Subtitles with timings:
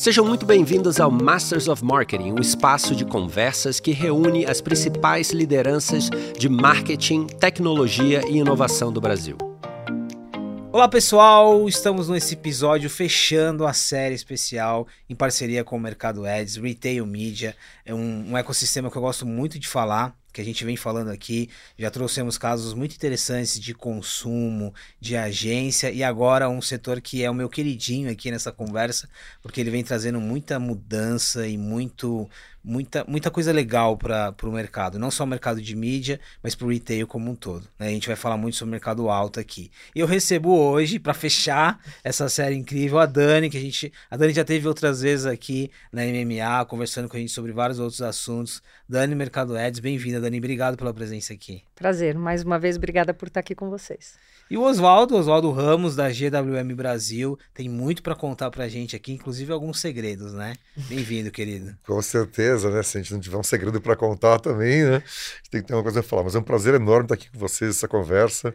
[0.00, 5.30] Sejam muito bem-vindos ao Masters of Marketing, um espaço de conversas que reúne as principais
[5.30, 9.36] lideranças de marketing, tecnologia e inovação do Brasil.
[10.72, 16.56] Olá pessoal, estamos nesse episódio fechando a série especial em parceria com o Mercado Ads,
[16.56, 17.54] Retail Media.
[17.84, 21.10] É um, um ecossistema que eu gosto muito de falar que a gente vem falando
[21.10, 21.48] aqui.
[21.78, 27.30] Já trouxemos casos muito interessantes de consumo, de agência e agora um setor que é
[27.30, 29.08] o meu queridinho aqui nessa conversa,
[29.42, 32.28] porque ele vem trazendo muita mudança e muito
[32.62, 36.66] muita, muita coisa legal para o mercado, não só o mercado de mídia, mas para
[36.66, 37.66] o retail como um todo.
[37.78, 37.88] Né?
[37.88, 39.70] A gente vai falar muito sobre o mercado alto aqui.
[39.94, 43.92] E eu recebo hoje, para fechar essa série incrível, a Dani, que a gente.
[44.10, 47.78] A Dani já teve outras vezes aqui na MMA, conversando com a gente sobre vários
[47.78, 48.62] outros assuntos.
[48.88, 50.38] Dani Mercado Ads, bem-vinda, Dani.
[50.38, 51.62] Obrigado pela presença aqui.
[51.74, 54.18] Prazer, mais uma vez, obrigada por estar aqui com vocês.
[54.50, 58.96] E o Oswaldo, Oswaldo Ramos, da GWM Brasil, tem muito para contar para a gente
[58.96, 60.56] aqui, inclusive alguns segredos, né?
[60.88, 61.78] Bem-vindo, querido.
[61.86, 62.82] Com certeza, né?
[62.82, 64.96] Se a gente não tiver um segredo para contar também, né?
[64.96, 66.24] A gente tem que ter uma coisa a falar.
[66.24, 68.52] Mas é um prazer enorme estar aqui com vocês, essa conversa.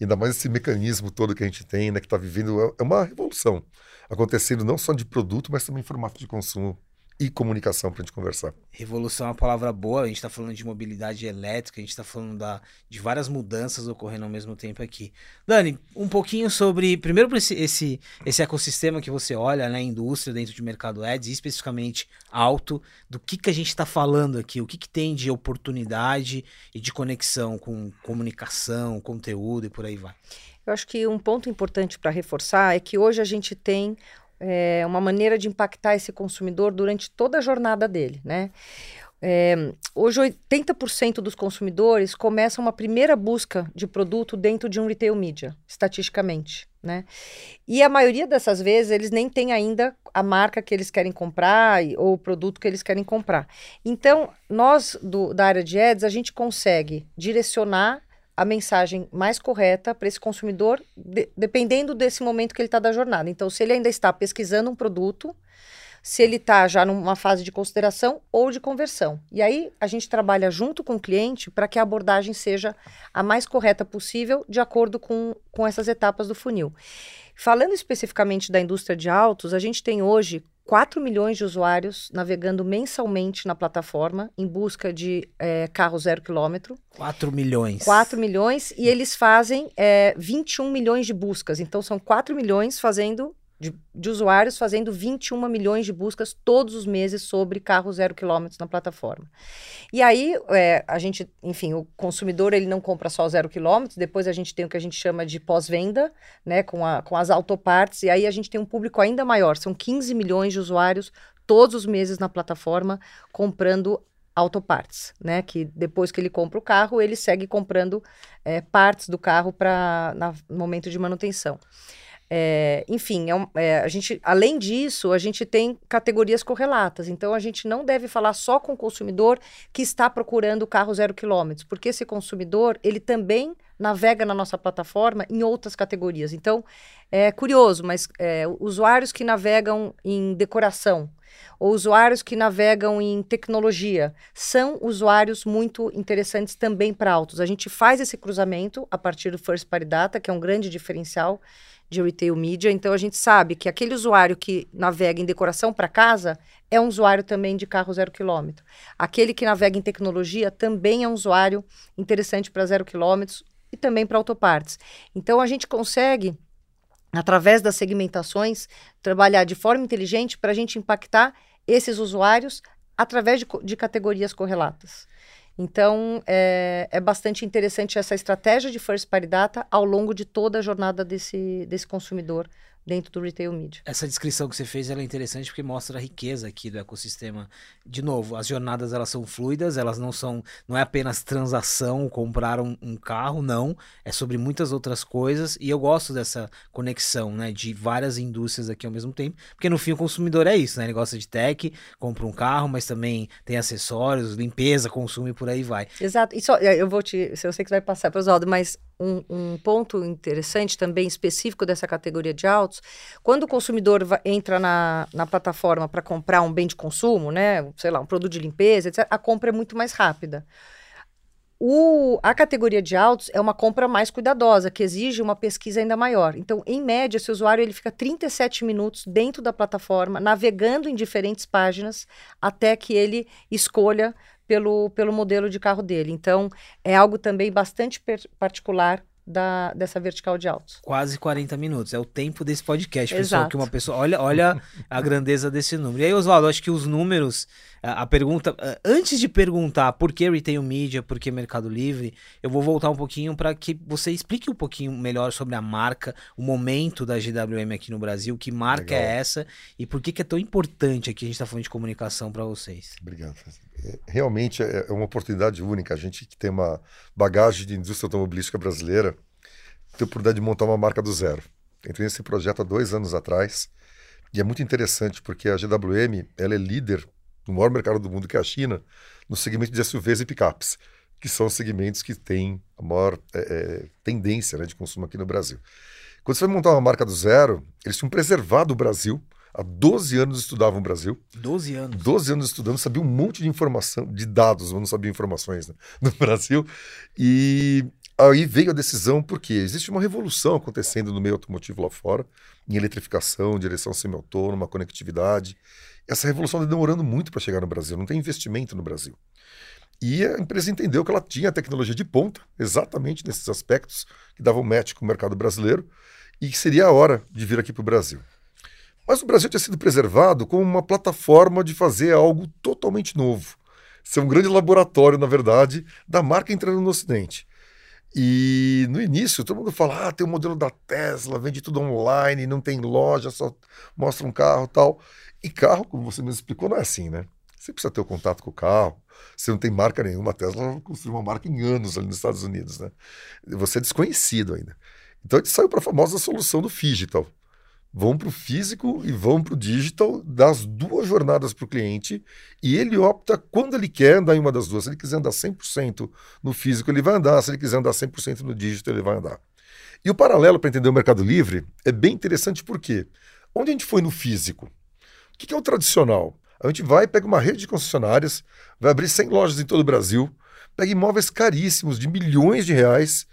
[0.00, 2.00] Ainda mais esse mecanismo todo que a gente tem, né?
[2.00, 2.58] Que está vivendo.
[2.62, 3.62] É, é uma revolução
[4.08, 6.78] acontecendo não só de produto, mas também em formato de consumo
[7.18, 8.52] e comunicação para a gente conversar.
[8.70, 12.02] Revolução é uma palavra boa, a gente está falando de mobilidade elétrica, a gente está
[12.02, 15.12] falando da, de várias mudanças ocorrendo ao mesmo tempo aqui.
[15.46, 20.52] Dani, um pouquinho sobre, primeiro esse, esse, esse ecossistema que você olha, né, indústria dentro
[20.52, 24.76] de mercado ads, especificamente alto, do que, que a gente está falando aqui, o que,
[24.76, 30.14] que tem de oportunidade e de conexão com comunicação, conteúdo e por aí vai.
[30.66, 33.96] Eu acho que um ponto importante para reforçar é que hoje a gente tem
[34.46, 38.50] é, uma maneira de impactar esse consumidor durante toda a jornada dele, né?
[39.26, 45.16] É, hoje, 80% dos consumidores começam uma primeira busca de produto dentro de um retail
[45.16, 47.06] media, estatisticamente, né?
[47.66, 51.82] E a maioria dessas vezes, eles nem têm ainda a marca que eles querem comprar
[51.96, 53.48] ou o produto que eles querem comprar.
[53.82, 58.02] Então, nós, do, da área de ads, a gente consegue direcionar
[58.36, 62.92] a mensagem mais correta para esse consumidor, de, dependendo desse momento que ele está da
[62.92, 63.30] jornada.
[63.30, 65.34] Então, se ele ainda está pesquisando um produto,
[66.02, 69.18] se ele está já numa fase de consideração ou de conversão.
[69.32, 72.76] E aí a gente trabalha junto com o cliente para que a abordagem seja
[73.12, 76.74] a mais correta possível, de acordo com, com essas etapas do funil.
[77.34, 82.64] Falando especificamente da indústria de autos, a gente tem hoje 4 milhões de usuários navegando
[82.64, 86.74] mensalmente na plataforma em busca de é, carro zero quilômetro.
[86.96, 87.84] 4 milhões.
[87.84, 91.60] 4 milhões e eles fazem é, 21 milhões de buscas.
[91.60, 96.84] Então são 4 milhões fazendo de, de, usuários fazendo 21 milhões de buscas todos os
[96.84, 99.24] meses sobre carro zero quilômetros na plataforma.
[99.92, 104.28] E aí, é, a gente, enfim, o consumidor ele não compra só zero quilômetros, depois
[104.28, 106.12] a gente tem o que a gente chama de pós-venda,
[106.44, 109.56] né, com, a, com as autopartes, e aí a gente tem um público ainda maior,
[109.56, 111.10] são 15 milhões de usuários
[111.46, 113.00] todos os meses na plataforma
[113.32, 114.00] comprando
[114.34, 115.42] autopartes, né?
[115.42, 118.02] Que depois que ele compra o carro, ele segue comprando
[118.44, 120.14] é, partes do carro para
[120.48, 121.58] no momento de manutenção.
[122.36, 127.06] É, enfim, é um, é, a gente, além disso, a gente tem categorias correlatas.
[127.06, 129.38] Então, a gente não deve falar só com o consumidor
[129.72, 135.24] que está procurando carro zero quilômetros, porque esse consumidor ele também navega na nossa plataforma
[135.30, 136.32] em outras categorias.
[136.32, 136.64] Então,
[137.08, 141.08] é curioso, mas é, usuários que navegam em decoração
[141.58, 147.40] ou usuários que navegam em tecnologia são usuários muito interessantes também para autos.
[147.40, 150.68] A gente faz esse cruzamento a partir do First Party Data, que é um grande
[150.68, 151.40] diferencial
[151.88, 152.70] de retail media.
[152.70, 156.38] Então a gente sabe que aquele usuário que navega em decoração para casa
[156.70, 158.64] é um usuário também de carro zero quilômetro.
[158.98, 161.64] Aquele que navega em tecnologia também é um usuário
[161.96, 164.78] interessante para zero quilômetros e também para autopartes.
[165.14, 166.36] Então a gente consegue
[167.18, 168.68] através das segmentações
[169.02, 171.34] trabalhar de forma inteligente para a gente impactar
[171.66, 172.62] esses usuários
[172.96, 175.06] através de, de categorias correlatas.
[175.56, 180.58] Então, é, é bastante interessante essa estratégia de first party data ao longo de toda
[180.58, 182.48] a jornada desse, desse consumidor
[182.86, 183.82] dentro do retail media.
[183.84, 187.48] Essa descrição que você fez é interessante porque mostra a riqueza aqui do ecossistema.
[187.84, 192.60] De novo, as jornadas elas são fluidas, elas não são, não é apenas transação, comprar
[192.60, 197.52] um, um, carro, não, é sobre muitas outras coisas e eu gosto dessa conexão, né,
[197.52, 200.86] de várias indústrias aqui ao mesmo tempo, porque no fim o consumidor é isso, né,
[200.86, 205.48] ele gosta de tech, compra um carro, mas também tem acessórios, limpeza, consumo e por
[205.48, 205.86] aí vai.
[206.00, 206.36] Exato.
[206.36, 209.58] E só, eu vou te, eu sei que vai passar para Oswaldo, mas um, um,
[209.58, 212.80] ponto interessante também específico dessa categoria de autos,
[213.22, 217.90] quando o consumidor entra na, na plataforma para comprar um bem de consumo, né, sei
[217.90, 220.46] lá, um produto de limpeza, etc., a compra é muito mais rápida.
[221.58, 225.96] O, a categoria de autos é uma compra mais cuidadosa, que exige uma pesquisa ainda
[225.96, 226.36] maior.
[226.36, 231.46] Então, em média, esse usuário ele fica 37 minutos dentro da plataforma, navegando em diferentes
[231.46, 232.06] páginas,
[232.42, 234.14] até que ele escolha
[234.46, 236.12] pelo, pelo modelo de carro dele.
[236.12, 236.48] Então,
[236.82, 238.02] é algo também bastante
[238.38, 240.78] particular da, dessa vertical de autos.
[240.82, 241.94] Quase 40 minutos.
[241.94, 243.22] É o tempo desse podcast, Exato.
[243.22, 243.48] pessoal.
[243.48, 243.96] Que uma pessoa.
[243.98, 246.02] Olha, olha a grandeza desse número.
[246.02, 247.48] E aí, Oswaldo, acho que os números.
[247.82, 248.54] A, a pergunta.
[248.84, 252.96] Antes de perguntar por que Retail Media, por que Mercado Livre, eu vou voltar um
[252.96, 257.72] pouquinho para que você explique um pouquinho melhor sobre a marca, o momento da GWM
[257.74, 259.00] aqui no Brasil, que marca Legal.
[259.00, 259.46] é essa
[259.78, 262.44] e por que, que é tão importante aqui a gente está falando de comunicação para
[262.44, 262.94] vocês.
[263.00, 263.34] Obrigado.
[263.84, 265.94] É, Realmente é é uma oportunidade única.
[265.94, 266.80] A gente que tem uma
[267.14, 269.13] bagagem de indústria automobilística brasileira
[269.96, 271.42] tem a oportunidade de montar uma marca do zero.
[271.86, 273.68] Entrei nesse projeto há dois anos atrás
[274.32, 277.06] e é muito interessante porque a GWM ela é líder
[277.46, 278.82] no maior mercado do mundo que é a China
[279.28, 280.78] no segmento de SUVs e picapes,
[281.20, 285.16] que são os segmentos que têm a maior é, é, tendência né, de consumo aqui
[285.16, 285.58] no Brasil.
[286.22, 289.22] Quando você vai montar uma marca do zero, eles tinham preservado o Brasil.
[289.52, 291.20] Há 12 anos estudavam o Brasil.
[291.36, 292.02] 12 anos.
[292.02, 295.74] 12 anos estudando, sabia um monte de informação, de dados, mas não sabia informações né,
[296.00, 296.66] no Brasil.
[297.16, 297.84] E
[298.18, 302.26] aí veio a decisão, porque existe uma revolução acontecendo no meio automotivo lá fora,
[302.68, 305.56] em eletrificação, direção semi-autônoma, conectividade.
[306.06, 309.16] Essa revolução está demorando muito para chegar no Brasil, não tem investimento no Brasil.
[310.00, 314.06] E a empresa entendeu que ela tinha tecnologia de ponta, exatamente nesses aspectos,
[314.36, 315.88] que davam match com o mercado brasileiro,
[316.40, 318.20] e que seria a hora de vir aqui para o Brasil.
[319.06, 323.56] Mas o Brasil tinha sido preservado como uma plataforma de fazer algo totalmente novo.
[324.02, 327.46] Ser um grande laboratório, na verdade, da marca entrando no Ocidente.
[328.14, 332.46] E no início, todo mundo fala: ah, tem o modelo da Tesla, vende tudo online,
[332.46, 333.54] não tem loja, só
[333.96, 335.00] mostra um carro tal.
[335.42, 337.26] E carro, como você mesmo explicou, não é assim, né?
[337.58, 338.96] Você precisa ter o contato com o carro.
[339.36, 340.30] Você não tem marca nenhuma.
[340.30, 342.90] A Tesla construiu uma marca em anos ali nos Estados Unidos, né?
[343.46, 344.76] Você é desconhecido ainda.
[345.24, 347.26] Então a gente saiu para a famosa solução do digital.
[347.96, 352.24] Vão para o físico e vão para o digital, das duas jornadas para o cliente,
[352.60, 354.82] e ele opta quando ele quer andar em uma das duas.
[354.82, 356.10] Se ele quiser andar 100%
[356.42, 357.40] no físico, ele vai andar.
[357.40, 359.38] Se ele quiser andar 100% no digital, ele vai andar.
[360.04, 363.06] E o paralelo para entender o Mercado Livre é bem interessante porque
[363.54, 364.66] onde a gente foi no físico?
[364.66, 366.36] O que é o tradicional?
[366.62, 368.42] A gente vai, pega uma rede de concessionárias,
[368.80, 370.30] vai abrir 100 lojas em todo o Brasil,
[370.76, 373.26] pega imóveis caríssimos, de milhões de reais,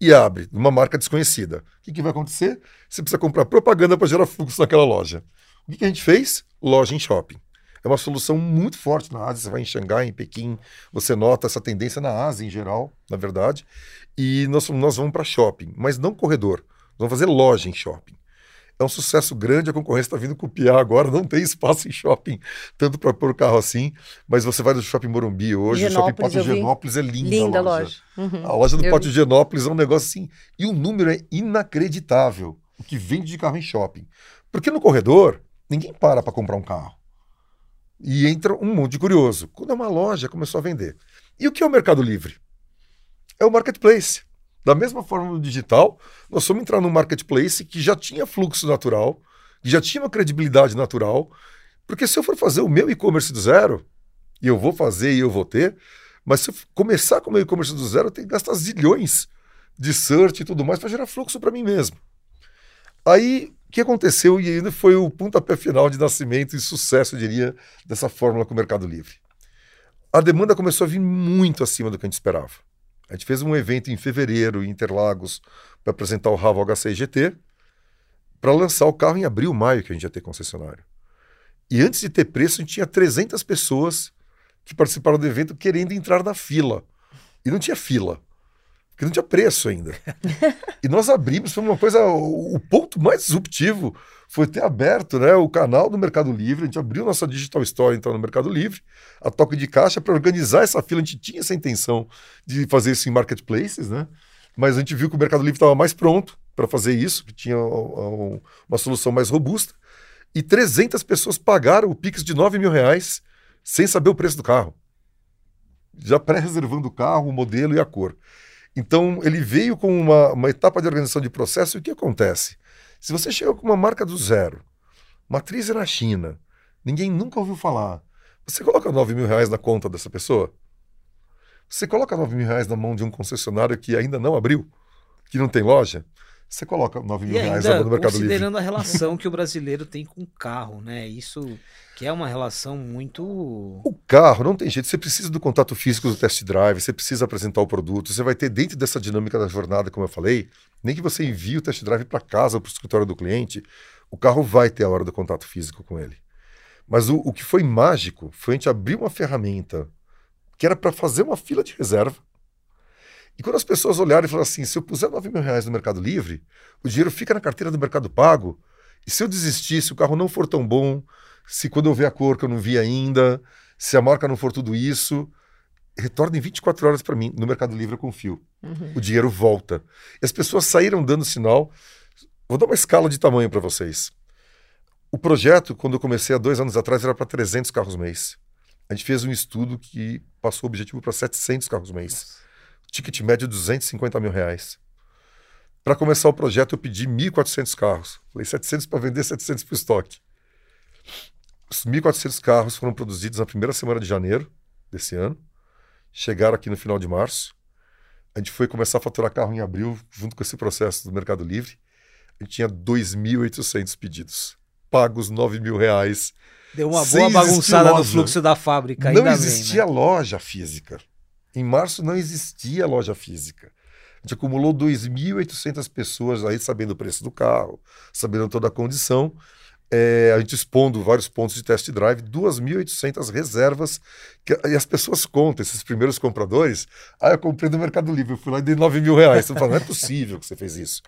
[0.00, 1.58] e abre uma marca desconhecida.
[1.58, 2.60] O que, que vai acontecer?
[2.88, 5.22] Você precisa comprar propaganda para gerar fluxo naquela loja.
[5.66, 6.44] O que, que a gente fez?
[6.62, 7.36] Loja em shopping.
[7.82, 9.44] É uma solução muito forte na Ásia.
[9.44, 10.58] Você vai em Xangai, em Pequim,
[10.92, 13.64] você nota essa tendência na Ásia em geral, na verdade.
[14.18, 16.64] E nós, nós vamos para shopping, mas não corredor.
[16.98, 18.16] Nós vamos fazer loja em shopping
[18.78, 22.38] é um sucesso grande, a concorrência está vindo copiar agora, não tem espaço em shopping,
[22.76, 23.92] tanto para pôr o carro assim,
[24.28, 27.62] mas você vai no shopping Morumbi hoje, o shopping Pátio Genópolis é linda, linda a
[27.62, 28.02] loja.
[28.16, 28.36] loja.
[28.36, 28.46] Uhum.
[28.46, 29.14] A loja do Eu Pátio vi.
[29.14, 30.28] Genópolis é um negócio assim,
[30.58, 34.06] e o número é inacreditável, o que vende de carro em shopping.
[34.52, 36.94] Porque no corredor, ninguém para para comprar um carro.
[37.98, 39.48] E entra um monte de curioso.
[39.48, 40.96] Quando é uma loja, começou a vender.
[41.40, 42.36] E o que é o Mercado Livre?
[43.40, 44.25] É o marketplace.
[44.66, 45.96] Da mesma forma no digital,
[46.28, 49.22] nós fomos entrar num marketplace que já tinha fluxo natural,
[49.62, 51.30] que já tinha uma credibilidade natural,
[51.86, 53.86] porque se eu for fazer o meu e-commerce do zero,
[54.42, 55.76] e eu vou fazer e eu vou ter,
[56.24, 59.28] mas se eu começar com o meu e-commerce do zero, eu tenho que gastar zilhões
[59.78, 61.96] de search e tudo mais para gerar fluxo para mim mesmo.
[63.04, 67.20] Aí, o que aconteceu e ainda foi o pontapé final de nascimento e sucesso, eu
[67.20, 67.54] diria,
[67.86, 69.14] dessa fórmula com o Mercado Livre.
[70.12, 72.65] A demanda começou a vir muito acima do que a gente esperava.
[73.08, 75.40] A gente fez um evento em fevereiro em Interlagos
[75.82, 77.36] para apresentar o Ravo H6 GT,
[78.40, 80.84] para lançar o carro em abril, maio, que a gente ia ter concessionário.
[81.70, 84.12] E antes de ter preço, a gente tinha 300 pessoas
[84.64, 86.84] que participaram do evento querendo entrar na fila.
[87.44, 88.20] E não tinha fila,
[88.96, 89.94] porque não tinha preço ainda.
[90.82, 92.02] e nós abrimos, foi uma coisa.
[92.06, 93.94] O, ponto mais disruptivo
[94.26, 96.62] foi ter aberto né, o canal do Mercado Livre.
[96.62, 98.80] A gente abriu nossa Digital Store então no Mercado Livre,
[99.20, 101.02] a toque de caixa, para organizar essa fila.
[101.02, 102.08] A gente tinha essa intenção
[102.46, 104.08] de fazer isso em marketplaces, né?
[104.56, 107.34] Mas a gente viu que o Mercado Livre estava mais pronto para fazer isso, que
[107.34, 109.74] tinha um, um, uma solução mais robusta.
[110.34, 113.20] E 300 pessoas pagaram o Pix de 9 mil reais
[113.62, 114.74] sem saber o preço do carro.
[115.98, 118.16] Já pré-reservando o carro, o modelo e a cor.
[118.76, 121.76] Então, ele veio com uma, uma etapa de organização de processo.
[121.76, 122.58] E o que acontece?
[123.00, 124.62] Se você chega com uma marca do zero,
[125.26, 126.38] matriz na China,
[126.84, 128.02] ninguém nunca ouviu falar,
[128.46, 130.52] você coloca 9 mil reais na conta dessa pessoa?
[131.68, 134.70] Você coloca 9 mil reais na mão de um concessionário que ainda não abriu,
[135.30, 136.04] que não tem loja?
[136.48, 138.28] Você coloca 9 mil E reais ainda no Mercado Livre.
[138.28, 141.06] considerando a relação que o brasileiro tem com o carro, né?
[141.06, 141.58] Isso
[141.96, 143.24] que é uma relação muito.
[143.24, 147.24] O carro não tem jeito, você precisa do contato físico do test drive, você precisa
[147.24, 150.48] apresentar o produto, você vai ter dentro dessa dinâmica da jornada, como eu falei,
[150.82, 153.62] nem que você envie o test drive para casa ou para o escritório do cliente,
[154.10, 156.16] o carro vai ter a hora do contato físico com ele.
[156.86, 159.88] Mas o, o que foi mágico foi a gente abrir uma ferramenta
[160.56, 162.16] que era para fazer uma fila de reserva.
[163.38, 165.72] E quando as pessoas olharam e falaram assim: se eu puser 9 mil reais no
[165.72, 166.42] Mercado Livre,
[166.82, 168.58] o dinheiro fica na carteira do Mercado Pago,
[169.06, 171.02] e se eu desistir, se o carro não for tão bom,
[171.46, 173.40] se quando eu ver a cor que eu não vi ainda,
[173.78, 175.30] se a marca não for tudo isso,
[175.96, 177.32] retorna em 24 horas para mim.
[177.38, 178.42] No Mercado Livre eu confio.
[178.62, 178.92] Uhum.
[178.96, 179.82] O dinheiro volta.
[180.20, 181.70] E as pessoas saíram dando sinal.
[182.48, 184.10] Vou dar uma escala de tamanho para vocês.
[185.10, 188.36] O projeto, quando eu comecei há dois anos atrás, era para 300 carros mês.
[188.88, 192.38] A gente fez um estudo que passou o objetivo para 700 carros mês.
[192.90, 194.78] Ticket médio 250 mil reais.
[195.84, 198.20] Para começar o projeto, eu pedi 1.400 carros.
[198.32, 200.18] Falei 700 para vender, 700 para o estoque.
[201.70, 204.50] Os 1.400 carros foram produzidos na primeira semana de janeiro
[204.90, 205.38] desse ano.
[206.12, 207.54] Chegaram aqui no final de março.
[208.34, 211.44] A gente foi começar a faturar carro em abril, junto com esse processo do Mercado
[211.44, 211.78] Livre.
[212.40, 214.56] A gente tinha 2.800 pedidos,
[214.90, 216.34] pagos 9 mil reais.
[216.74, 219.10] Deu uma boa bagunçada no fluxo da fábrica.
[219.10, 220.00] não ainda existia Bem, né?
[220.00, 220.98] loja física.
[221.56, 223.72] Em março não existia loja física.
[224.18, 227.80] A gente acumulou 2.800 pessoas aí sabendo o preço do carro,
[228.12, 229.32] sabendo toda a condição.
[229.90, 233.98] É, a gente expondo vários pontos de test drive, 2.800 reservas.
[234.44, 236.86] Que, e as pessoas contam, esses primeiros compradores.
[237.18, 239.46] Ah, eu comprei no Mercado Livre, eu fui lá e dei 9 mil reais.
[239.46, 241.00] Você fala, não é possível que você fez isso.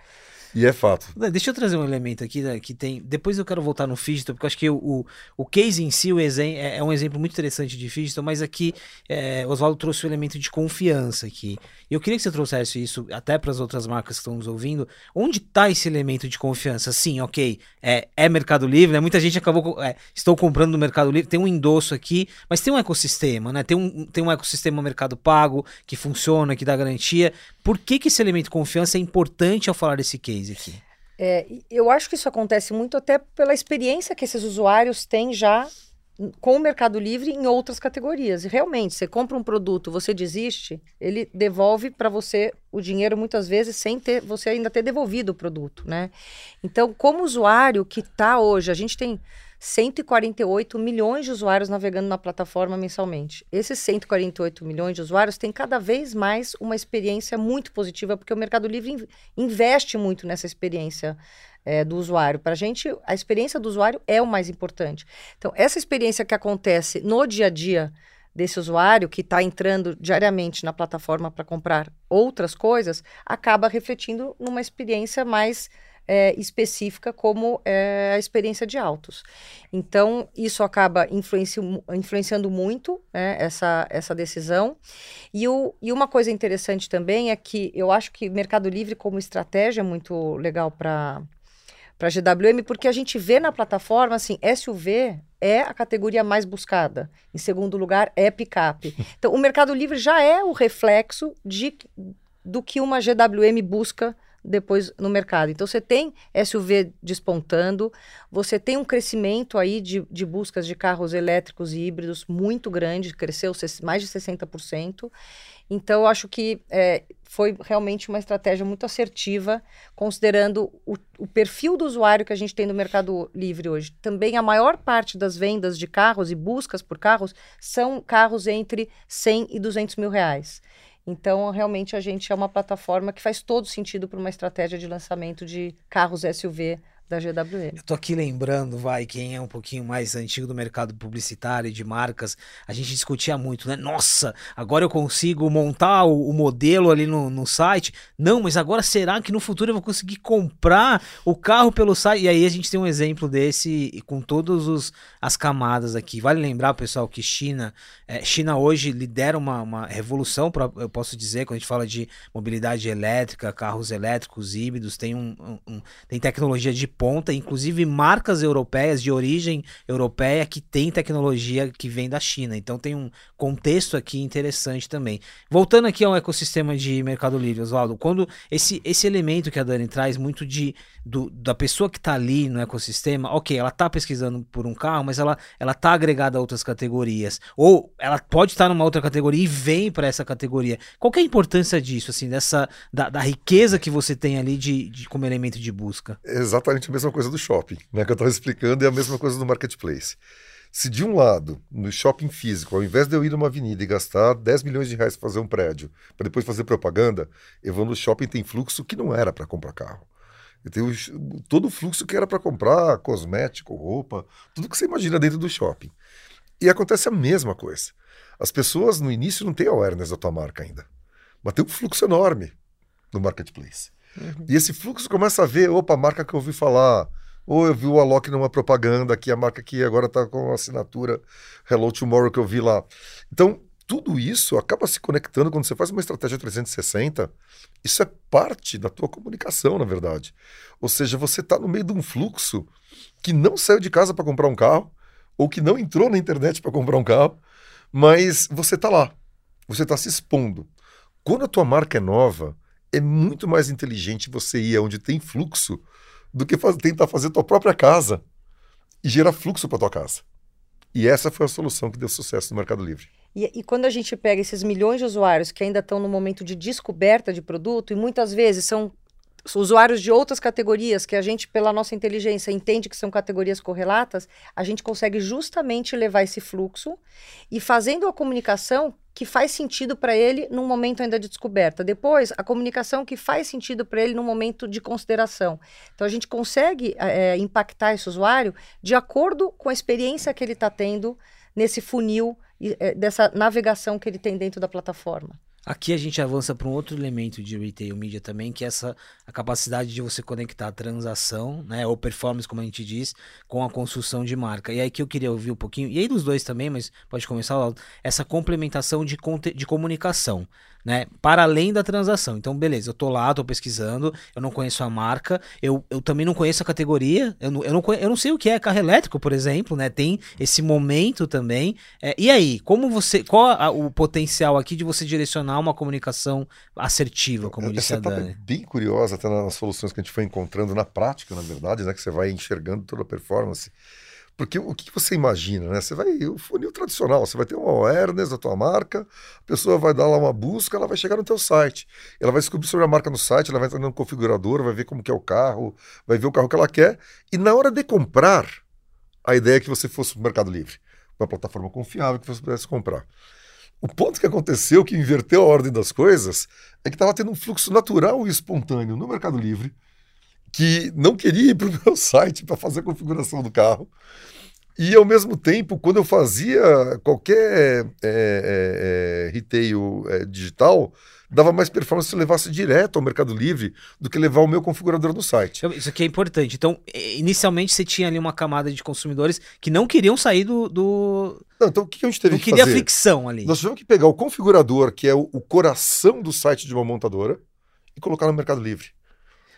[0.54, 1.08] E é fato.
[1.30, 3.02] Deixa eu trazer um elemento aqui né, que tem.
[3.04, 5.90] Depois eu quero voltar no Digital, porque eu acho que o, o, o case em
[5.90, 8.72] si o exem- é, é um exemplo muito interessante de Digital, mas aqui
[9.08, 11.58] é, Oswaldo trouxe o elemento de confiança aqui.
[11.90, 14.46] E eu queria que você trouxesse isso até para as outras marcas que estão nos
[14.46, 14.86] ouvindo.
[15.14, 16.92] Onde está esse elemento de confiança?
[16.92, 19.00] Sim, ok, é, é Mercado Livre, né?
[19.00, 19.82] Muita gente acabou.
[19.82, 23.62] é, estou comprando no Mercado Livre, tem um endosso aqui, mas tem um ecossistema, né?
[23.62, 27.32] Tem um, tem um ecossistema Mercado Pago que funciona, que dá garantia.
[27.62, 30.74] Por que, que esse elemento de confiança é importante ao falar desse case aqui?
[31.18, 35.68] É, eu acho que isso acontece muito até pela experiência que esses usuários têm já
[36.40, 38.42] com o Mercado Livre em outras categorias.
[38.42, 43.76] Realmente, você compra um produto, você desiste, ele devolve para você o dinheiro muitas vezes
[43.76, 46.10] sem ter você ainda ter devolvido o produto, né?
[46.62, 49.20] Então, como usuário que está hoje, a gente tem
[49.58, 53.44] 148 milhões de usuários navegando na plataforma mensalmente.
[53.50, 58.36] Esses 148 milhões de usuários têm cada vez mais uma experiência muito positiva, porque o
[58.36, 61.16] Mercado Livre in- investe muito nessa experiência
[61.64, 62.38] é, do usuário.
[62.38, 65.04] Para a gente, a experiência do usuário é o mais importante.
[65.36, 67.92] Então, essa experiência que acontece no dia a dia
[68.34, 74.60] desse usuário que está entrando diariamente na plataforma para comprar outras coisas, acaba refletindo numa
[74.60, 75.68] experiência mais
[76.08, 79.22] é, específica como é, a experiência de autos.
[79.70, 81.60] Então, isso acaba influenci
[81.94, 84.76] influenciando muito né, essa, essa decisão.
[85.32, 89.18] E, o, e uma coisa interessante também é que eu acho que Mercado Livre, como
[89.18, 91.22] estratégia, é muito legal para
[91.98, 97.10] para GWM, porque a gente vê na plataforma, assim, SUV é a categoria mais buscada.
[97.34, 98.94] Em segundo lugar, é picape.
[99.18, 101.76] Então, o Mercado Livre já é o reflexo de,
[102.44, 104.16] do que uma GWM busca
[104.48, 105.50] depois no mercado.
[105.50, 106.12] Então, você tem
[106.44, 107.92] SUV despontando,
[108.30, 113.14] você tem um crescimento aí de, de buscas de carros elétricos e híbridos muito grande,
[113.14, 113.52] cresceu
[113.82, 115.10] mais de 60%.
[115.70, 119.62] Então, eu acho que é, foi realmente uma estratégia muito assertiva,
[119.94, 123.92] considerando o, o perfil do usuário que a gente tem no Mercado Livre hoje.
[124.00, 128.88] Também a maior parte das vendas de carros e buscas por carros são carros entre
[129.06, 130.62] 100 e 200 mil reais.
[131.10, 134.86] Então, realmente, a gente é uma plataforma que faz todo sentido para uma estratégia de
[134.86, 137.72] lançamento de carros SUV da GWM.
[137.76, 141.72] Eu tô aqui lembrando, vai, quem é um pouquinho mais antigo do mercado publicitário e
[141.72, 142.36] de marcas,
[142.66, 143.76] a gente discutia muito, né?
[143.76, 147.92] Nossa, agora eu consigo montar o, o modelo ali no, no site.
[148.18, 152.24] Não, mas agora será que no futuro eu vou conseguir comprar o carro pelo site?
[152.24, 156.20] E aí a gente tem um exemplo desse e com todas as camadas aqui.
[156.20, 157.72] Vale lembrar, pessoal, que China,
[158.06, 161.86] é, China hoje lidera uma, uma revolução, pra, eu posso dizer, quando a gente fala
[161.86, 167.86] de mobilidade elétrica, carros elétricos, híbridos, tem, um, um- um- tem tecnologia de ponta, inclusive
[167.86, 172.56] marcas europeias de origem europeia que tem tecnologia que vem da China.
[172.56, 175.20] Então tem um contexto aqui interessante também.
[175.48, 179.86] Voltando aqui ao ecossistema de Mercado Livre, Oswaldo, quando esse, esse elemento que a Dani
[179.86, 180.74] traz muito de
[181.08, 185.04] do, da pessoa que está ali no ecossistema, ok, ela está pesquisando por um carro,
[185.04, 189.00] mas ela ela está agregada a outras categorias, ou ela pode estar tá numa outra
[189.00, 190.78] categoria e vem para essa categoria.
[190.98, 194.90] Qual é a importância disso, assim, dessa da, da riqueza que você tem ali de,
[194.90, 196.18] de, como elemento de busca?
[196.24, 199.18] É exatamente a mesma coisa do shopping, né, que eu estava explicando, é a mesma
[199.18, 200.16] coisa do marketplace.
[200.70, 203.86] Se de um lado, no shopping físico, ao invés de eu ir numa avenida e
[203.86, 207.26] gastar 10 milhões de reais para fazer um prédio, para depois fazer propaganda,
[207.62, 210.06] eu vou no shopping tem fluxo que não era para comprar carro.
[210.64, 210.92] Eu tenho
[211.48, 215.48] todo o fluxo que era para comprar cosmético, roupa, tudo que você imagina dentro do
[215.48, 215.90] shopping.
[216.60, 217.92] E acontece a mesma coisa.
[218.38, 220.86] As pessoas no início não têm awareness da tua marca ainda,
[221.42, 222.52] mas tem um fluxo enorme
[223.12, 223.90] no marketplace.
[224.16, 224.46] Uhum.
[224.48, 227.08] E esse fluxo começa a ver, opa, a marca que eu ouvi falar,
[227.46, 230.54] ou eu vi o Alok numa propaganda, que a marca que agora está com a
[230.54, 231.20] assinatura
[231.70, 232.84] Hello Tomorrow que eu vi lá.
[233.32, 237.32] Então, tudo isso acaba se conectando quando você faz uma estratégia 360.
[237.82, 240.34] Isso é parte da tua comunicação, na verdade.
[240.78, 242.68] Ou seja, você está no meio de um fluxo
[243.22, 244.92] que não saiu de casa para comprar um carro,
[245.38, 247.38] ou que não entrou na internet para comprar um carro,
[247.90, 249.10] mas você está lá.
[249.66, 250.68] Você está se expondo.
[251.24, 252.54] Quando a tua marca é nova,
[252.92, 255.80] é muito mais inteligente você ir onde tem fluxo
[256.32, 258.22] do que faz, tentar fazer tua própria casa
[259.02, 260.20] e gerar fluxo para tua casa.
[260.94, 263.08] E essa foi a solução que deu sucesso no Mercado Livre.
[263.34, 266.42] E, e, quando a gente pega esses milhões de usuários que ainda estão no momento
[266.42, 268.90] de descoberta de produto, e muitas vezes são
[269.54, 274.28] usuários de outras categorias que a gente, pela nossa inteligência, entende que são categorias correlatas,
[274.54, 276.98] a gente consegue justamente levar esse fluxo
[277.50, 281.82] e fazendo a comunicação que faz sentido para ele num momento ainda de descoberta.
[281.82, 285.58] Depois, a comunicação que faz sentido para ele num momento de consideração.
[285.92, 290.52] Então, a gente consegue é, impactar esse usuário de acordo com a experiência que ele
[290.52, 291.18] está tendo
[291.56, 295.36] nesse funil é, dessa navegação que ele tem dentro da plataforma.
[295.66, 298.96] Aqui a gente avança para um outro elemento de retail media também, que é essa
[299.26, 303.14] a capacidade de você conectar a transação, né, ou performance, como a gente diz,
[303.46, 304.72] com a construção de marca.
[304.72, 307.26] E aí que eu queria ouvir um pouquinho, e aí dos dois também, mas pode
[307.28, 307.56] começar
[308.02, 309.18] essa complementação de,
[309.54, 310.48] de comunicação
[310.88, 311.04] né?
[311.20, 312.38] Para além da transação.
[312.38, 316.24] Então, beleza, eu tô lá, tô pesquisando, eu não conheço a marca, eu, eu também
[316.24, 318.78] não conheço a categoria, eu não, eu, não, eu não sei o que é carro
[318.78, 319.90] elétrico, por exemplo, né?
[319.90, 321.76] Tem esse momento também.
[322.00, 323.22] É, e aí, como você.
[323.22, 328.10] Qual a, o potencial aqui de você direcionar uma comunicação assertiva, como disse Essa a
[328.14, 328.34] Dani?
[328.40, 331.92] Bem curiosa, até nas soluções que a gente foi encontrando na prática, na verdade, né?
[331.92, 333.70] Que você vai enxergando toda a performance.
[334.38, 335.80] Porque o que você imagina, né?
[335.80, 339.76] Você vai, o funil tradicional, você vai ter uma awareness da tua marca, a pessoa
[339.78, 341.88] vai dar lá uma busca, ela vai chegar no teu site.
[342.20, 344.84] Ela vai descobrir sobre a marca no site, ela vai entrar no configurador, vai ver
[344.84, 345.74] como que é o carro,
[346.06, 347.00] vai ver o carro que ela quer.
[347.32, 348.46] E na hora de comprar,
[349.24, 350.74] a ideia é que você fosse para o Mercado Livre,
[351.18, 353.04] uma plataforma confiável que você pudesse comprar.
[353.80, 356.46] O ponto que aconteceu, que inverteu a ordem das coisas,
[356.84, 359.74] é que estava tendo um fluxo natural e espontâneo no Mercado Livre,
[360.52, 363.88] que não queria ir para o meu site para fazer a configuração do carro.
[364.78, 366.62] E ao mesmo tempo, quando eu fazia
[367.02, 370.92] qualquer é, é, é, retail é, digital,
[371.28, 374.62] dava mais performance se eu levasse direto ao Mercado Livre do que levar o meu
[374.62, 375.58] configurador no site.
[375.58, 376.54] Então, isso aqui é importante.
[376.54, 380.68] Então, inicialmente você tinha ali uma camada de consumidores que não queriam sair do.
[380.68, 381.44] do...
[381.60, 382.76] Não, então o que a gente teve não que queria fazer?
[382.76, 383.44] fricção ali.
[383.46, 386.84] Nós tivemos que pegar o configurador, que é o, o coração do site de uma
[386.84, 387.40] montadora,
[387.96, 388.90] e colocar no Mercado Livre.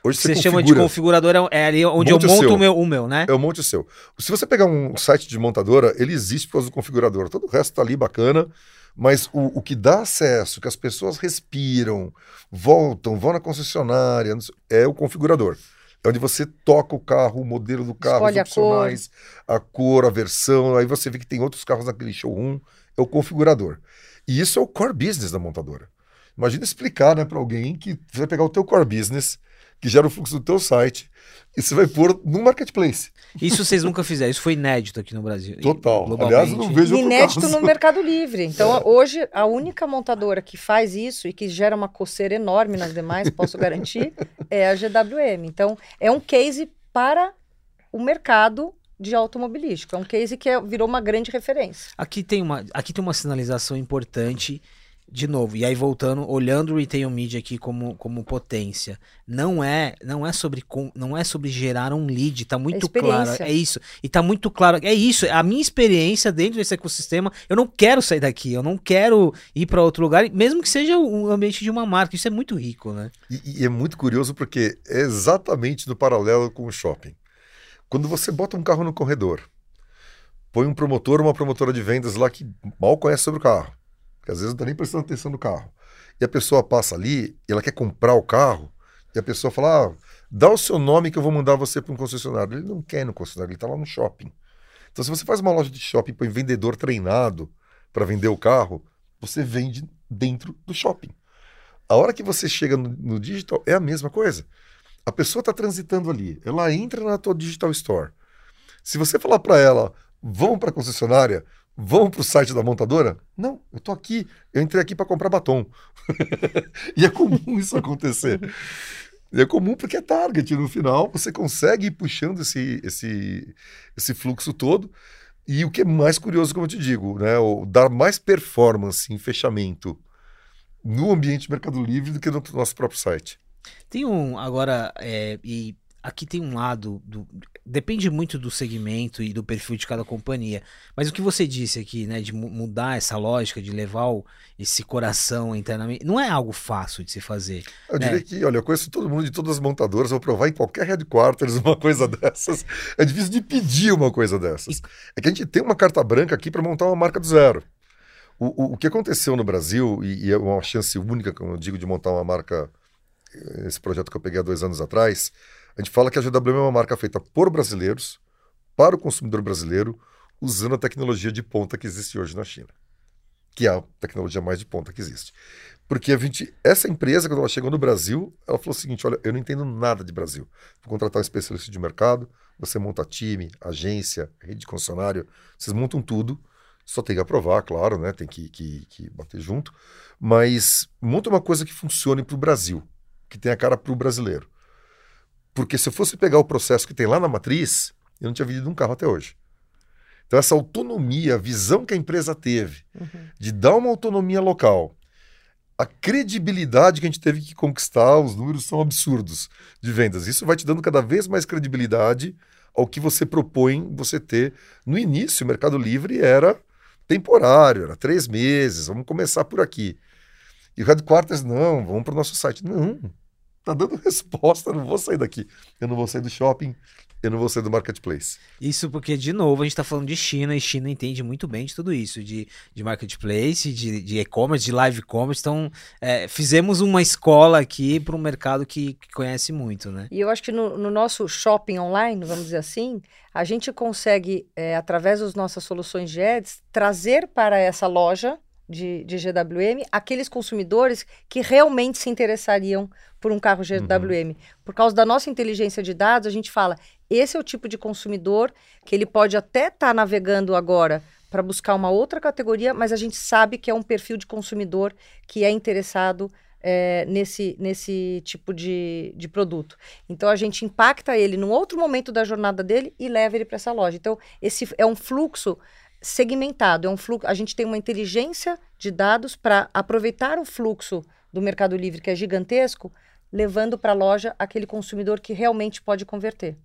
[0.02, 2.58] Hoje você, você chama de configurador, é, é ali onde monte eu monto o, o,
[2.58, 3.26] meu, o meu, né?
[3.28, 3.86] É o monte o seu.
[4.18, 7.28] Se você pegar um site de montadora, ele existe por causa do configurador.
[7.28, 8.48] Todo o resto tá ali bacana,
[8.96, 12.12] mas o, o que dá acesso, que as pessoas respiram,
[12.50, 14.36] voltam, vão na concessionária,
[14.70, 15.56] é o configurador.
[16.02, 19.10] É onde você toca o carro, o modelo do carro, Escolhe os opcionais,
[19.46, 19.56] a cor.
[19.56, 22.58] a cor, a versão, aí você vê que tem outros carros naquele showroom,
[22.96, 23.78] é o configurador.
[24.26, 25.88] E isso é o core business da montadora.
[26.38, 29.38] Imagina explicar né, para alguém que você vai pegar o teu core business,
[29.80, 31.10] que gera o fluxo do teu site
[31.56, 33.10] e você vai pôr no marketplace.
[33.40, 35.56] Isso vocês nunca fizeram, isso foi inédito aqui no Brasil.
[35.60, 36.06] Total.
[36.20, 38.44] Aliás, eu não vejo Inédito no Mercado Livre.
[38.44, 38.82] Então, é.
[38.84, 43.30] hoje, a única montadora que faz isso e que gera uma coceira enorme nas demais,
[43.30, 44.12] posso garantir,
[44.50, 45.44] é a GWM.
[45.44, 47.32] Então, é um case para
[47.92, 49.96] o mercado de automobilístico.
[49.96, 51.92] É um case que é, virou uma grande referência.
[51.96, 54.60] Aqui tem uma, aqui tem uma sinalização importante
[55.10, 59.94] de novo, e aí voltando, olhando o retail media aqui como, como potência, não é
[60.04, 63.80] não é sobre não é sobre gerar um lead, tá muito claro, é isso.
[64.02, 68.00] E tá muito claro, é isso, a minha experiência dentro desse ecossistema, eu não quero
[68.00, 71.70] sair daqui, eu não quero ir para outro lugar, mesmo que seja o ambiente de
[71.70, 73.10] uma marca, isso é muito rico, né?
[73.28, 77.14] E, e é muito curioso porque é exatamente no paralelo com o shopping.
[77.88, 79.42] Quando você bota um carro no corredor,
[80.52, 82.48] põe um promotor ou uma promotora de vendas lá que
[82.80, 83.72] mal conhece sobre o carro,
[84.30, 85.72] às vezes não está nem prestando atenção no carro,
[86.20, 88.72] e a pessoa passa ali ela quer comprar o carro,
[89.14, 89.94] e a pessoa fala: ah,
[90.30, 92.58] dá o seu nome que eu vou mandar você para um concessionário.
[92.58, 94.32] Ele não quer no concessionário, ele está lá no shopping.
[94.92, 97.50] Então, se você faz uma loja de shopping e põe vendedor treinado
[97.92, 98.84] para vender o carro,
[99.20, 101.10] você vende dentro do shopping.
[101.88, 104.46] A hora que você chega no, no digital, é a mesma coisa.
[105.04, 108.12] A pessoa está transitando ali, ela entra na tua digital store.
[108.82, 111.44] Se você falar para ela, vamos para a concessionária,
[111.76, 113.18] vamos para o site da montadora?
[113.36, 115.66] Não, eu estou aqui, eu entrei aqui para comprar batom.
[116.96, 118.40] e é comum isso acontecer.
[119.32, 120.54] É comum porque é target.
[120.56, 123.54] No final, você consegue ir puxando esse, esse,
[123.96, 124.90] esse fluxo todo.
[125.46, 129.12] E o que é mais curioso, como eu te digo, né, o dar mais performance
[129.12, 129.98] em fechamento
[130.84, 133.38] no ambiente Mercado Livre do que no nosso próprio site.
[133.88, 137.26] Tem um, agora, é, e aqui tem um lado do,
[137.64, 140.62] depende muito do segmento e do perfil de cada companhia.
[140.96, 144.24] Mas o que você disse aqui, né, de mudar essa lógica, de levar o,
[144.58, 147.64] esse coração internamente, não é algo fácil de se fazer.
[147.88, 148.06] Eu né?
[148.08, 150.86] diria que, olha, eu conheço todo mundo de todas as montadoras, vou provar em qualquer
[150.86, 152.64] headquarters uma coisa dessas.
[152.96, 154.80] É difícil de pedir uma coisa dessas.
[155.16, 157.62] É que a gente tem uma carta branca aqui para montar uma marca do zero.
[158.38, 161.56] O, o, o, que aconteceu no Brasil, e, e é uma chance única, como eu
[161.58, 162.70] digo, de montar uma marca,
[163.34, 165.30] eh, esse projeto que eu peguei há dois anos atrás,
[165.80, 168.20] a gente fala que a GWM é uma marca feita por brasileiros,
[168.76, 169.98] para o consumidor brasileiro,
[170.38, 172.68] usando a tecnologia de ponta que existe hoje na China.
[173.54, 175.32] Que é a tecnologia mais de ponta que existe.
[175.88, 179.18] Porque a gente, essa empresa, quando ela chegou no Brasil, ela falou o seguinte: olha,
[179.24, 180.46] eu não entendo nada de Brasil.
[180.82, 185.26] Vou contratar um especialista de mercado, você monta time, agência, rede de concessionário,
[185.58, 186.38] vocês montam tudo.
[186.84, 188.12] Só tem que aprovar, claro, né?
[188.12, 189.72] Tem que, que, que bater junto.
[190.18, 192.86] Mas monta uma coisa que funcione para o Brasil,
[193.30, 194.46] que tenha cara para o brasileiro.
[195.60, 198.46] Porque se eu fosse pegar o processo que tem lá na matriz, eu não tinha
[198.46, 199.36] vendido um carro até hoje.
[200.26, 203.06] Então, essa autonomia, a visão que a empresa teve uhum.
[203.38, 204.96] de dar uma autonomia local,
[205.76, 209.50] a credibilidade que a gente teve que conquistar, os números são absurdos
[209.82, 210.26] de vendas.
[210.26, 212.34] Isso vai te dando cada vez mais credibilidade
[212.74, 214.54] ao que você propõe você ter.
[214.86, 216.58] No início, o Mercado Livre era
[217.06, 219.98] temporário, era três meses, vamos começar por aqui.
[220.74, 222.64] E o Headquarters, não, vamos para o nosso site.
[222.64, 222.98] Não,
[223.64, 225.46] tá dando resposta, eu não vou sair daqui.
[225.80, 226.74] Eu não vou sair do shopping,
[227.22, 228.38] eu não vou sair do marketplace.
[228.60, 231.66] Isso porque, de novo, a gente está falando de China e China entende muito bem
[231.66, 235.40] de tudo isso, de, de marketplace, de, de e-commerce, de live commerce.
[235.40, 235.70] Então,
[236.00, 240.08] é, fizemos uma escola aqui para um mercado que, que, conhece muito, né?
[240.10, 243.02] E eu acho que no, no, nosso shopping online, vamos dizer assim,
[243.34, 248.38] a gente consegue, é, através das nossas soluções de ads, trazer para essa loja
[248.70, 252.88] de, de GWM aqueles consumidores que realmente se interessariam
[253.20, 254.28] por um carro GWM.
[254.28, 254.36] Uhum.
[254.64, 256.76] Por causa da nossa inteligência de dados, a gente fala:
[257.10, 258.52] esse é o tipo de consumidor
[258.84, 262.96] que ele pode até estar tá navegando agora para buscar uma outra categoria, mas a
[262.96, 264.94] gente sabe que é um perfil de consumidor
[265.26, 266.30] que é interessado
[266.62, 269.76] é, nesse, nesse tipo de, de produto.
[270.08, 273.56] Então a gente impacta ele num outro momento da jornada dele e leva ele para
[273.56, 273.96] essa loja.
[273.96, 275.58] Então, esse é um fluxo
[276.00, 277.26] segmentado, é um fluxo.
[277.26, 282.10] A gente tem uma inteligência de dados para aproveitar o fluxo do Mercado Livre, que
[282.10, 282.92] é gigantesco,
[283.32, 286.56] levando para a loja aquele consumidor que realmente pode converter.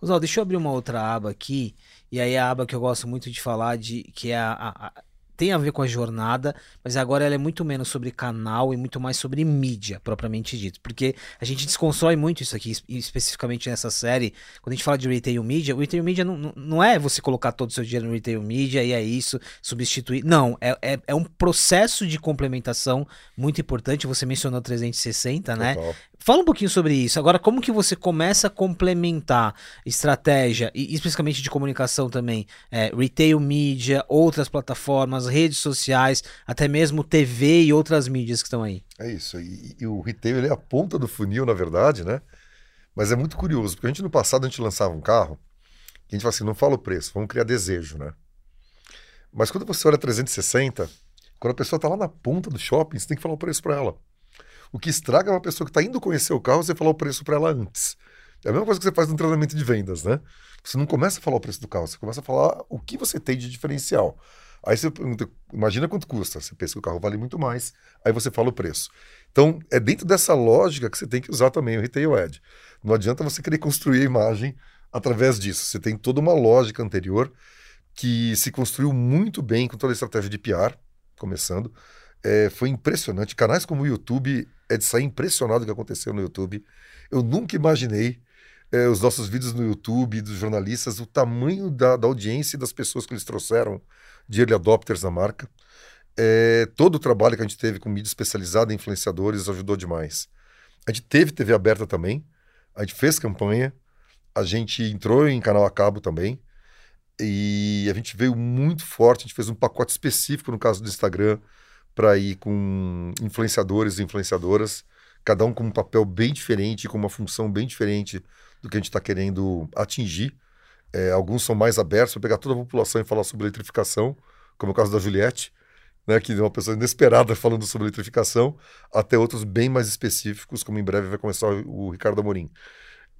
[0.00, 1.74] Oswaldo, deixa eu abrir uma outra aba aqui,
[2.10, 5.02] e aí a aba que eu gosto muito de falar, de que é a, a
[5.36, 8.76] tem a ver com a jornada, mas agora ela é muito menos sobre canal e
[8.76, 10.80] muito mais sobre mídia, propriamente dito.
[10.80, 14.32] Porque a gente desconstrói muito isso aqui, especificamente nessa série.
[14.60, 17.52] Quando a gente fala de retail media, o retail media não, não é você colocar
[17.52, 20.24] todo o seu dinheiro no retail media e é isso, substituir.
[20.24, 24.06] Não, é, é, é um processo de complementação muito importante.
[24.06, 25.74] Você mencionou 360, né?
[25.74, 25.94] Total.
[26.22, 27.18] Fala um pouquinho sobre isso.
[27.18, 33.40] Agora, como que você começa a complementar estratégia, e especificamente de comunicação também, é, retail
[33.40, 38.84] media, outras plataformas, redes sociais, até mesmo TV e outras mídias que estão aí?
[39.00, 39.40] É isso.
[39.40, 42.22] E, e o retail é a ponta do funil, na verdade, né?
[42.94, 45.36] Mas é muito curioso, porque a gente no passado a gente lançava um carro,
[46.08, 48.12] e a gente fala assim, não fala o preço, vamos criar desejo, né?
[49.32, 50.88] Mas quando você olha 360,
[51.40, 53.60] quando a pessoa está lá na ponta do shopping, você tem que falar o preço
[53.60, 53.96] para ela.
[54.72, 56.94] O que estraga é uma pessoa que está indo conhecer o carro, você falar o
[56.94, 57.96] preço para ela antes.
[58.44, 60.18] É a mesma coisa que você faz no treinamento de vendas, né?
[60.64, 62.96] Você não começa a falar o preço do carro, você começa a falar o que
[62.96, 64.18] você tem de diferencial.
[64.64, 66.40] Aí você pergunta, imagina quanto custa.
[66.40, 67.72] Você pensa que o carro vale muito mais,
[68.04, 68.90] aí você fala o preço.
[69.30, 72.40] Então, é dentro dessa lógica que você tem que usar também o Retail Ad.
[72.82, 74.56] Não adianta você querer construir a imagem
[74.92, 75.64] através disso.
[75.64, 77.32] Você tem toda uma lógica anterior
[77.94, 80.76] que se construiu muito bem com toda a estratégia de PR,
[81.18, 81.72] começando.
[82.22, 83.34] É, foi impressionante.
[83.34, 86.64] Canais como o YouTube, é de sair impressionado do que aconteceu no YouTube.
[87.10, 88.20] Eu nunca imaginei
[88.70, 92.72] é, os nossos vídeos no YouTube, dos jornalistas, o tamanho da, da audiência e das
[92.72, 93.80] pessoas que eles trouxeram
[94.26, 95.48] de early adopters na marca.
[96.16, 100.28] É, todo o trabalho que a gente teve com mídia especializada influenciadores ajudou demais.
[100.86, 102.24] A gente teve TV aberta também,
[102.74, 103.74] a gente fez campanha,
[104.34, 106.40] a gente entrou em canal a cabo também,
[107.20, 110.88] e a gente veio muito forte, a gente fez um pacote específico no caso do
[110.88, 111.38] Instagram
[111.94, 114.84] para ir com influenciadores e influenciadoras,
[115.24, 118.22] cada um com um papel bem diferente, com uma função bem diferente
[118.62, 120.34] do que a gente está querendo atingir.
[120.92, 124.16] É, alguns são mais abertos para pegar toda a população e falar sobre eletrificação,
[124.58, 125.52] como é o caso da Juliette,
[126.06, 128.56] né, que é uma pessoa inesperada falando sobre eletrificação,
[128.92, 132.50] até outros bem mais específicos, como em breve vai começar o, Ricardo Amorim,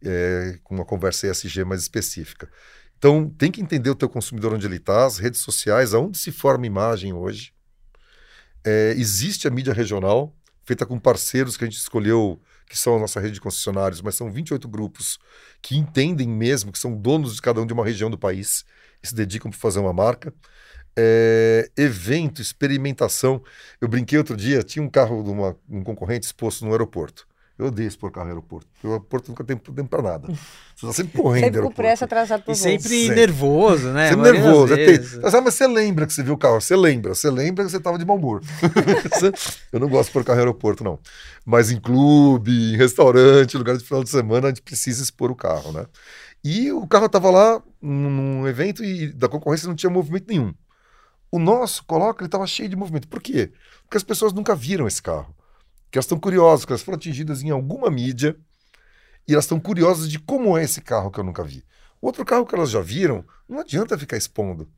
[0.05, 2.51] é, com uma conversa ESG mais específica.
[2.99, 6.31] Então, tem que entender o teu consumidor onde ele está, as redes sociais, aonde se
[6.31, 7.53] forma imagem hoje.
[8.65, 12.41] É, existe a mídia regional, feita com parceiros que a gente escolheu
[12.73, 15.19] que são a nossa rede de concessionários, mas são 28 grupos
[15.61, 18.65] que entendem mesmo, que são donos de cada um de uma região do país
[19.03, 20.33] e se dedicam para fazer uma marca.
[20.97, 23.43] É, evento, experimentação.
[23.79, 27.27] Eu brinquei outro dia, tinha um carro de uma, um concorrente exposto no aeroporto.
[27.63, 28.67] Eu odeio expor carro no aeroporto.
[28.83, 30.27] O aeroporto nunca tem tempo para nada.
[30.75, 31.45] Você tá sempre correndo.
[31.45, 34.09] sempre com pressa, atrasado pro E sempre, sempre nervoso, né?
[34.09, 34.75] Sempre nervoso.
[34.75, 36.61] É mas, mas você lembra que você viu o carro?
[36.61, 37.15] Você lembra.
[37.15, 38.43] Você lembra que você estava de mau humor.
[39.73, 40.99] eu não gosto de expor carro no aeroporto, não.
[41.47, 45.37] Mas em clube, em restaurante, lugar de final de semana, a gente precisa expor o
[45.37, 45.87] carro, né?
[46.43, 50.53] E o carro estava lá num evento e da concorrência não tinha movimento nenhum.
[51.31, 53.07] O nosso, coloca, ele estava cheio de movimento.
[53.07, 53.53] Por quê?
[53.85, 55.33] Porque as pessoas nunca viram esse carro
[55.93, 58.35] que elas estão curiosas, que elas foram atingidas em alguma mídia
[59.29, 61.63] e elas estão curiosas de como é esse carro que eu nunca vi.
[62.01, 64.69] Outro carro que elas já viram, não adianta ficar expondo.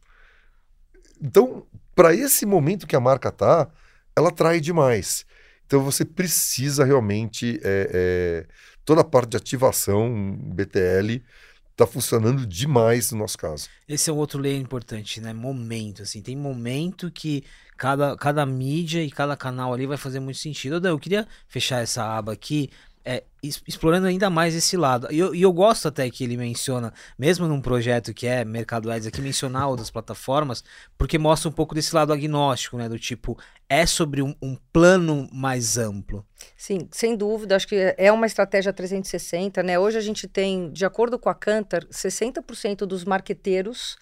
[1.22, 3.68] Então, para esse momento que a marca tá,
[4.16, 5.24] ela atrai demais.
[5.64, 8.46] Então você precisa realmente é, é,
[8.85, 11.22] toda a parte de ativação BTL
[11.70, 13.68] está funcionando demais no nosso caso.
[13.88, 15.33] Esse é um outro lei importante, né?
[15.33, 17.44] Momento, assim, tem momento que
[17.77, 20.87] cada, cada mídia e cada canal ali vai fazer muito sentido.
[20.87, 22.71] Eu queria fechar essa aba aqui
[23.05, 25.09] é, explorando ainda mais esse lado.
[25.11, 29.07] E eu, eu, gosto até que ele menciona, mesmo num projeto que é Mercado Ads
[29.07, 30.65] aqui, mencionar outras plataformas,
[30.97, 32.89] porque mostra um pouco desse lado agnóstico, né?
[32.89, 36.25] Do tipo, é sobre um, um plano mais amplo.
[36.57, 37.57] Sim, sem dúvida.
[37.57, 39.79] Acho que é uma estratégia 360, né?
[39.79, 43.99] Hoje a gente tem, de acordo com a Cantar, 60% dos marqueteiros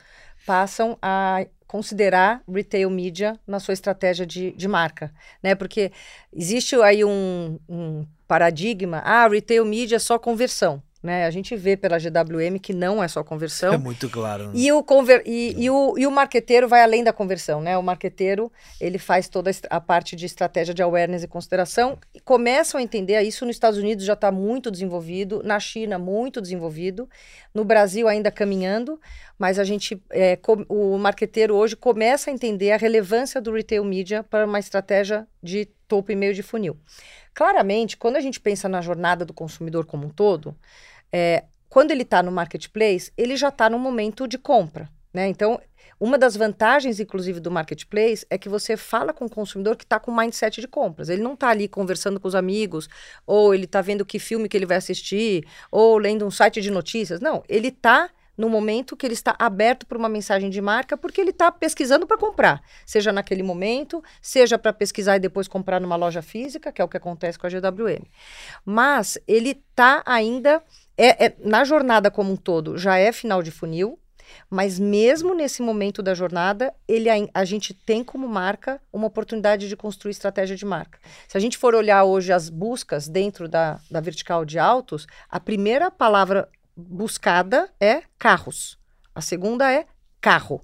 [0.46, 5.10] passam a considerar retail media na sua estratégia de, de marca,
[5.42, 5.54] né?
[5.54, 5.90] Porque
[6.30, 10.82] existe aí um, um paradigma, ah, retail media é só conversão.
[11.02, 11.26] Né?
[11.26, 13.72] A gente vê pela GWM que não é só conversão.
[13.72, 14.48] É muito claro.
[14.48, 14.52] Né?
[14.54, 17.76] E, o conver e, e, o, e o marqueteiro vai além da conversão, né?
[17.76, 21.98] O marqueteiro, ele faz toda a parte de estratégia de awareness e consideração.
[22.14, 26.40] E começam a entender isso nos Estados Unidos já está muito desenvolvido, na China muito
[26.40, 27.08] desenvolvido,
[27.52, 29.00] no Brasil ainda caminhando,
[29.36, 30.38] mas a gente, é,
[30.68, 35.66] o marqueteiro hoje começa a entender a relevância do retail media para uma estratégia de
[35.88, 36.76] topo e meio de funil.
[37.34, 40.56] Claramente, quando a gente pensa na jornada do consumidor como um todo,
[41.12, 44.88] é, quando ele está no marketplace, ele já está no momento de compra.
[45.12, 45.28] Né?
[45.28, 45.60] Então,
[46.00, 50.00] uma das vantagens, inclusive, do marketplace é que você fala com o consumidor que está
[50.00, 51.08] com mindset de compras.
[51.08, 52.88] Ele não está ali conversando com os amigos,
[53.26, 56.70] ou ele está vendo que filme que ele vai assistir, ou lendo um site de
[56.70, 57.20] notícias.
[57.20, 61.20] Não, ele está no momento que ele está aberto para uma mensagem de marca, porque
[61.20, 65.96] ele está pesquisando para comprar, seja naquele momento, seja para pesquisar e depois comprar numa
[65.96, 68.04] loja física, que é o que acontece com a GWM.
[68.64, 70.62] Mas ele está ainda
[70.96, 73.98] é, é, na jornada como um todo, já é final de funil,
[74.48, 79.76] mas mesmo nesse momento da jornada, ele a, gente tem como marca uma oportunidade de
[79.76, 80.98] construir estratégia de marca.
[81.28, 85.38] Se a gente for olhar hoje as buscas dentro da, da vertical de autos, a
[85.38, 88.78] primeira palavra buscada é carros.
[89.14, 89.86] A segunda é
[90.20, 90.60] carro.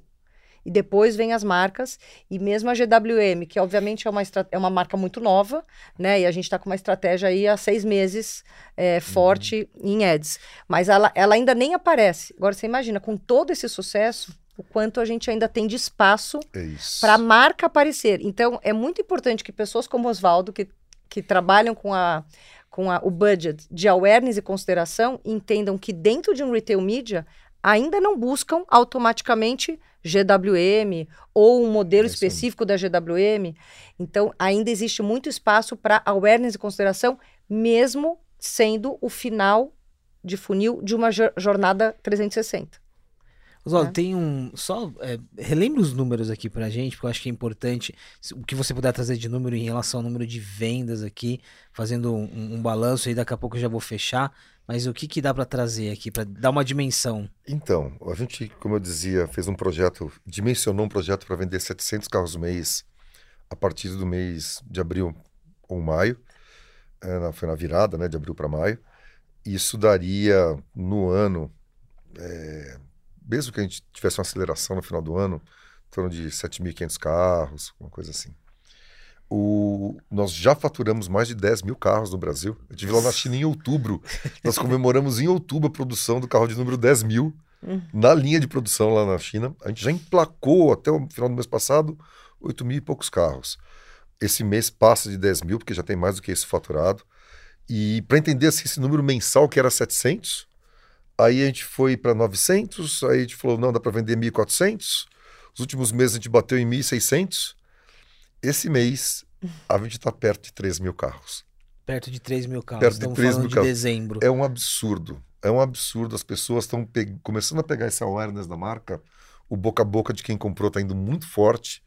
[0.64, 1.98] E depois vem as marcas,
[2.30, 5.64] e mesmo a GWM, que obviamente é uma, é uma marca muito nova,
[5.98, 6.20] né?
[6.20, 8.44] E a gente está com uma estratégia aí há seis meses
[8.76, 9.88] é, forte uhum.
[9.88, 10.38] em ads.
[10.66, 12.34] Mas ela, ela ainda nem aparece.
[12.36, 16.38] Agora você imagina, com todo esse sucesso, o quanto a gente ainda tem de espaço
[16.52, 18.20] é para a marca aparecer.
[18.20, 20.68] Então, é muito importante que pessoas como Oswaldo, que,
[21.08, 22.24] que trabalham com a
[22.78, 27.26] com a, o budget de awareness e consideração entendam que dentro de um retail media
[27.60, 33.52] ainda não buscam automaticamente GWM ou um modelo é específico da GWM.
[33.98, 37.18] Então, ainda existe muito espaço para awareness e consideração,
[37.50, 39.74] mesmo sendo o final
[40.22, 42.78] de funil de uma jornada 360.
[43.64, 43.92] Oswaldo, né?
[43.92, 44.50] tem um.
[44.54, 47.94] Só é, relembra os números aqui pra gente, porque eu acho que é importante.
[48.34, 51.40] O que você puder trazer de número em relação ao número de vendas aqui,
[51.72, 54.32] fazendo um, um balanço aí, daqui a pouco eu já vou fechar.
[54.66, 57.28] Mas o que que dá pra trazer aqui, Pra dar uma dimensão?
[57.46, 62.06] Então, a gente, como eu dizia, fez um projeto, dimensionou um projeto para vender 700
[62.06, 62.84] carros mês
[63.48, 65.14] a partir do mês de abril
[65.66, 66.18] ou maio.
[67.00, 68.78] É, na- foi na virada, né, de abril para maio.
[69.44, 71.50] Isso daria no ano,
[72.18, 72.78] é,
[73.28, 75.42] mesmo que a gente tivesse uma aceleração no final do ano,
[75.86, 78.34] em torno de 7.500 carros, uma coisa assim.
[79.30, 82.56] O, nós já faturamos mais de 10 mil carros no Brasil.
[82.68, 84.02] Eu estive lá na China em outubro.
[84.42, 87.36] Nós comemoramos em outubro a produção do carro de número 10 mil
[87.92, 89.54] na linha de produção lá na China.
[89.62, 91.98] A gente já emplacou até o final do mês passado
[92.40, 93.58] 8 mil e poucos carros.
[94.20, 97.02] Esse mês passa de 10 mil, porque já tem mais do que isso faturado.
[97.68, 100.47] E para entender assim, esse número mensal que era 700,
[101.18, 105.06] aí a gente foi para 900, aí a gente falou, não, dá para vender 1.400.
[105.54, 107.54] Os últimos meses a gente bateu em 1.600.
[108.42, 109.24] Esse mês
[109.68, 111.44] a gente está perto de 3 mil carros.
[111.84, 112.80] Perto de 3 mil carros.
[112.80, 113.68] Perto de Estamos 3 falando mil de carros.
[113.68, 114.20] dezembro.
[114.22, 115.22] É um absurdo.
[115.42, 116.14] É um absurdo.
[116.14, 119.00] As pessoas estão pe- começando a pegar esse awareness da marca.
[119.48, 121.82] O boca a boca de quem comprou está indo muito forte.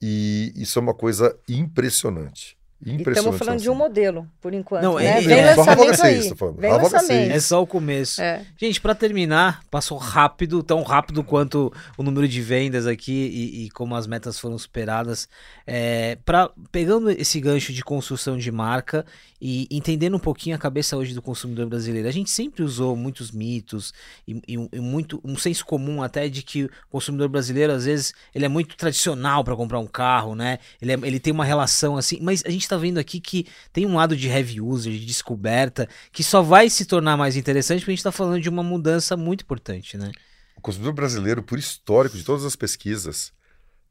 [0.00, 2.56] E isso é uma coisa impressionante.
[2.84, 3.16] Impressionante.
[3.18, 3.78] estamos falando de um assim.
[3.82, 4.82] modelo, por enquanto.
[4.82, 5.18] Não, né?
[5.18, 6.32] é- Vem é, só lançamento aí.
[6.58, 7.32] Vem lançamento.
[7.32, 8.20] É só o começo.
[8.20, 8.44] É.
[8.56, 13.70] Gente, pra terminar, passou rápido, tão rápido quanto o número de vendas aqui e, e
[13.70, 15.28] como as metas foram superadas.
[15.66, 19.06] É, pra, pegando esse gancho de construção de marca
[19.40, 23.30] e entendendo um pouquinho a cabeça hoje do consumidor brasileiro, a gente sempre usou muitos
[23.30, 23.92] mitos
[24.26, 27.84] e, e um- e muito um senso comum até de que o consumidor brasileiro às
[27.84, 30.58] vezes ele é muito tradicional para comprar um carro, né?
[30.80, 33.86] Ele, é- ele tem uma relação assim, mas a gente tá vendo aqui que tem
[33.86, 37.90] um lado de heavy user, de descoberta, que só vai se tornar mais interessante porque
[37.90, 40.10] a gente está falando de uma mudança muito importante, né?
[40.56, 43.32] O consumidor brasileiro, por histórico de todas as pesquisas,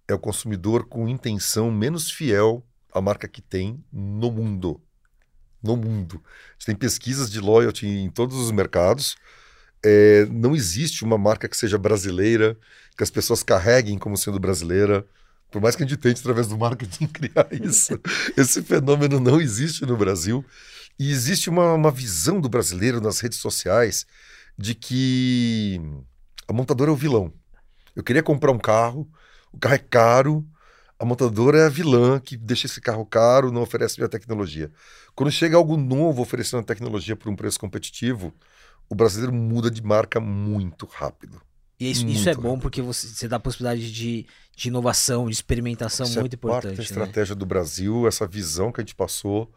[0.08, 4.82] é o consumidor com intenção menos fiel à marca que tem no mundo.
[5.62, 6.22] No mundo.
[6.26, 9.16] A gente tem pesquisas de loyalty em todos os mercados.
[9.84, 12.58] É, não existe uma marca que seja brasileira,
[12.98, 15.06] que as pessoas carreguem como sendo brasileira.
[15.52, 18.00] Por mais que a gente tente, através do marketing, criar isso,
[18.38, 20.44] esse fenômeno não existe no Brasil.
[20.98, 24.06] E existe uma, uma visão do brasileiro nas redes sociais
[24.58, 25.82] de que
[26.48, 27.34] a montadora é o vilão.
[27.96, 29.10] Eu queria comprar um carro,
[29.52, 30.48] o carro é caro,
[30.98, 34.72] a montadora é a vilã que deixa esse carro caro, não oferece minha tecnologia.
[35.16, 38.34] Quando chega algo novo oferecendo tecnologia por um preço competitivo,
[38.88, 41.42] o brasileiro muda de marca muito rápido.
[41.82, 45.26] E isso, Muito isso é bom porque você, você dá a possibilidade de, de inovação,
[45.26, 46.76] de experimentação Isso muito é parte importante.
[46.76, 46.84] da né?
[46.84, 49.52] estratégia do Brasil, essa visão que a gente passou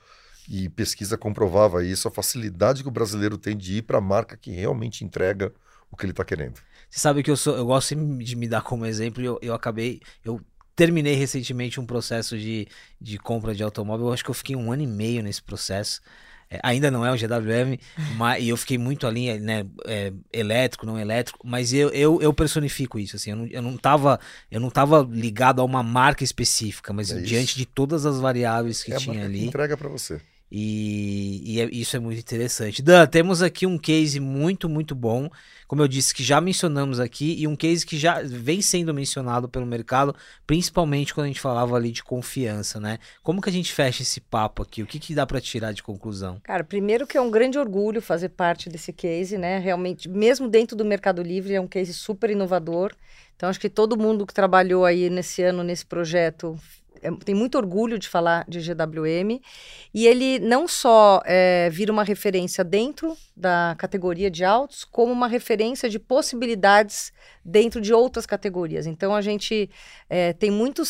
[0.48, 4.38] e pesquisa comprovava isso, a facilidade que o brasileiro tem de ir para a marca
[4.38, 5.52] que realmente entrega
[5.90, 6.54] o que ele está querendo.
[6.88, 10.00] Você sabe que eu sou, eu gosto de me dar como exemplo eu, eu acabei,
[10.24, 10.40] eu
[10.74, 12.66] terminei recentemente um processo de,
[12.98, 14.06] de compra de automóvel.
[14.06, 16.00] Eu acho que eu fiquei um ano e meio nesse processo.
[16.50, 17.78] É, ainda não é o GWM,
[18.16, 22.32] mas e eu fiquei muito ali, né, é, elétrico, não elétrico, mas eu, eu, eu
[22.32, 26.22] personifico isso, assim, eu não, eu não tava, eu não tava ligado a uma marca
[26.22, 30.20] específica, mas É diante de todas as variáveis que é tinha ali, entrega para você.
[30.56, 32.80] E, e é- isso é muito interessante.
[32.80, 35.28] Dan, temos aqui um case muito, muito bom.
[35.66, 39.48] Como eu disse, que já mencionamos aqui, e um case que já vem sendo mencionado
[39.48, 40.14] pelo mercado,
[40.46, 42.98] principalmente quando a gente falava ali de confiança, né?
[43.20, 44.80] Como que a gente fecha esse papo aqui?
[44.80, 46.38] O que, que dá para tirar de conclusão?
[46.44, 49.58] Cara, primeiro que é um grande orgulho fazer parte desse case, né?
[49.58, 52.92] Realmente, mesmo dentro do Mercado Livre, é um case super inovador.
[53.34, 56.56] Então, acho que todo mundo que trabalhou aí nesse ano, nesse projeto,
[57.24, 59.40] tem muito orgulho de falar de GWM.
[59.92, 65.26] E ele não só é, vira uma referência dentro da categoria de autos, como uma
[65.26, 67.12] referência de possibilidades
[67.44, 68.86] dentro de outras categorias.
[68.86, 69.68] Então, a gente
[70.08, 70.82] é, tem muito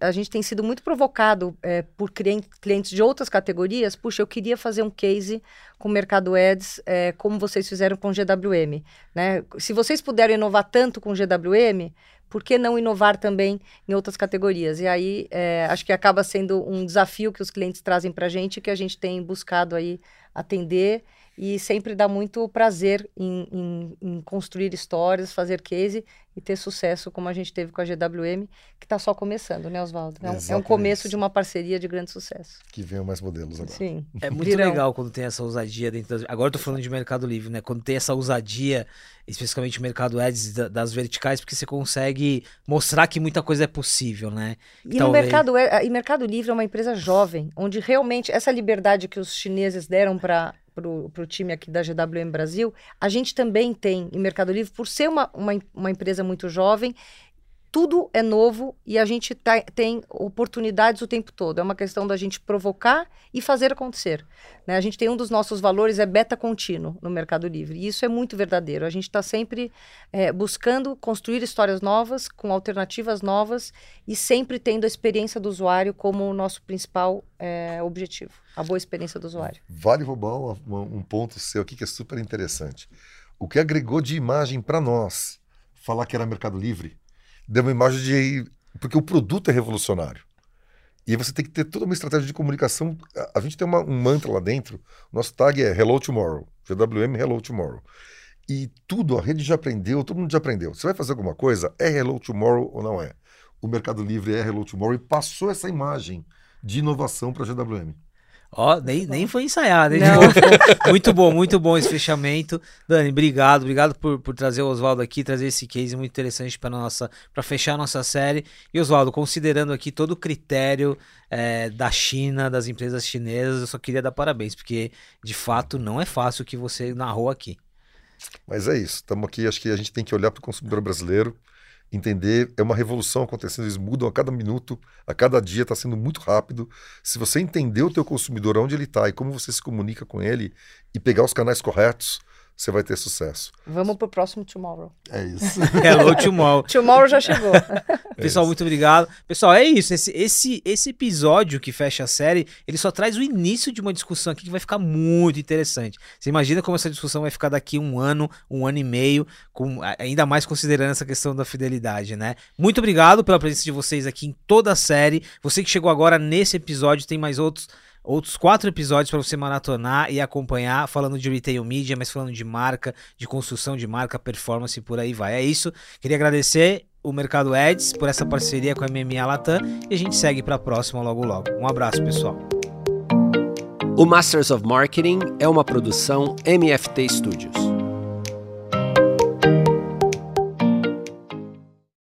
[0.00, 3.94] a gente tem sido muito provocado é, por clien- clientes de outras categorias.
[3.96, 5.42] Puxa, eu queria fazer um case
[5.78, 8.82] com o Mercado Ads, é, como vocês fizeram com GWM.
[9.14, 9.44] Né?
[9.58, 11.92] Se vocês puderam inovar tanto com GWM,
[12.28, 14.80] por que não inovar também em outras categorias?
[14.80, 18.28] E aí, é, acho que acaba sendo um desafio que os clientes trazem para a
[18.28, 20.00] gente, que a gente tem buscado aí
[20.34, 21.04] atender
[21.38, 27.10] e sempre dá muito prazer em, em- em construir histórias, fazer case e ter sucesso
[27.10, 28.46] como a gente teve com a GWM,
[28.78, 30.18] que está só começando, né, Oswaldo?
[30.22, 32.58] É, um- é um começo de uma parceria de grande sucesso.
[32.72, 33.70] Que venham mais modelos agora.
[33.70, 34.04] Sim.
[34.20, 34.68] É muito Virão.
[34.68, 36.24] legal quando tem essa ousadia dentro das...
[36.28, 37.60] Agora eu tô falando de Mercado Livre, né?
[37.62, 38.86] Quando tem essa ousadia,
[39.26, 43.66] especificamente o Mercado Ads da- das verticais, porque você consegue mostrar que muita coisa é
[43.66, 44.56] possível, né?
[44.84, 45.24] E no Talvez.
[45.24, 49.86] mercado, e Mercado Livre é uma empresa jovem, onde realmente essa liberdade que os chineses
[49.86, 54.52] deram para para o time aqui da GWM Brasil, a gente também tem em Mercado
[54.52, 56.94] Livre, por ser uma, uma, uma empresa muito jovem,
[57.76, 61.58] tudo é novo e a gente tá, tem oportunidades o tempo todo.
[61.58, 64.26] É uma questão da gente provocar e fazer acontecer.
[64.66, 64.78] Né?
[64.78, 68.02] A gente tem um dos nossos valores é beta contínuo no Mercado Livre e isso
[68.02, 68.86] é muito verdadeiro.
[68.86, 69.70] A gente está sempre
[70.10, 73.74] é, buscando construir histórias novas com alternativas novas
[74.08, 78.78] e sempre tendo a experiência do usuário como o nosso principal é, objetivo, a boa
[78.78, 79.60] experiência do usuário.
[79.68, 80.56] Vale roubar um,
[80.96, 82.88] um ponto seu aqui que é super interessante.
[83.38, 85.38] O que agregou de imagem para nós
[85.74, 86.96] falar que era Mercado Livre
[87.46, 88.50] deu uma imagem de.
[88.80, 90.22] Porque o produto é revolucionário.
[91.06, 92.96] E você tem que ter toda uma estratégia de comunicação.
[93.34, 94.80] A, gente tem uma, um mantra lá dentro.
[95.12, 96.48] Nosso tag é Hello Tomorrow.
[96.68, 97.80] GWM Hello Tomorrow.
[98.48, 100.74] E tudo, a rede já aprendeu, todo mundo já aprendeu.
[100.74, 103.12] Você vai fazer alguma coisa, é Hello Tomorrow ou não é?
[103.60, 106.24] O Mercado Livre é Hello Tomorrow e passou essa imagem
[106.62, 107.94] de inovação para a GWM.
[108.50, 110.02] Ó, nem, nem foi ensaiado, hein?
[110.88, 112.60] muito bom, muito bom esse fechamento.
[112.88, 116.70] Dani, obrigado, obrigado por, por trazer o Oswaldo aqui, trazer esse case muito interessante para
[116.70, 118.44] nossa para fechar a nossa série.
[118.72, 120.96] E Oswaldo, considerando aqui todo o critério
[121.30, 124.90] é, da China, das empresas chinesas, eu só queria dar parabéns, porque
[125.22, 127.58] de fato não é fácil o que você narrou aqui.
[128.46, 130.80] Mas é isso, estamos aqui, acho que a gente tem que olhar para o consumidor
[130.80, 131.36] brasileiro
[131.92, 135.96] entender, é uma revolução acontecendo, eles mudam a cada minuto, a cada dia, está sendo
[135.96, 136.68] muito rápido.
[137.02, 140.22] Se você entender o teu consumidor, onde ele está e como você se comunica com
[140.22, 140.52] ele
[140.94, 142.20] e pegar os canais corretos,
[142.56, 143.52] você vai ter sucesso.
[143.66, 144.90] Vamos pro próximo Tomorrow.
[145.10, 145.60] É isso.
[145.84, 146.62] Hello, Tomorrow.
[146.72, 147.52] tomorrow já chegou.
[148.16, 149.06] Pessoal, é muito obrigado.
[149.28, 149.92] Pessoal, é isso.
[149.92, 153.92] Esse, esse, esse episódio que fecha a série, ele só traz o início de uma
[153.92, 155.98] discussão aqui que vai ficar muito interessante.
[156.18, 159.80] Você imagina como essa discussão vai ficar daqui um ano, um ano e meio, com,
[159.98, 162.36] ainda mais considerando essa questão da fidelidade, né?
[162.56, 165.22] Muito obrigado pela presença de vocês aqui em toda a série.
[165.42, 167.68] Você que chegou agora nesse episódio, tem mais outros
[168.06, 172.44] outros quatro episódios para você maratonar e acompanhar, falando de retail media, mas falando de
[172.44, 175.34] marca, de construção de marca, performance e por aí vai.
[175.34, 175.72] É isso.
[176.00, 180.16] Queria agradecer o Mercado Ads por essa parceria com a MMA Latam e a gente
[180.16, 181.50] segue para a próxima logo logo.
[181.60, 182.36] Um abraço, pessoal.
[183.96, 187.75] O Masters of Marketing é uma produção MFT Studios.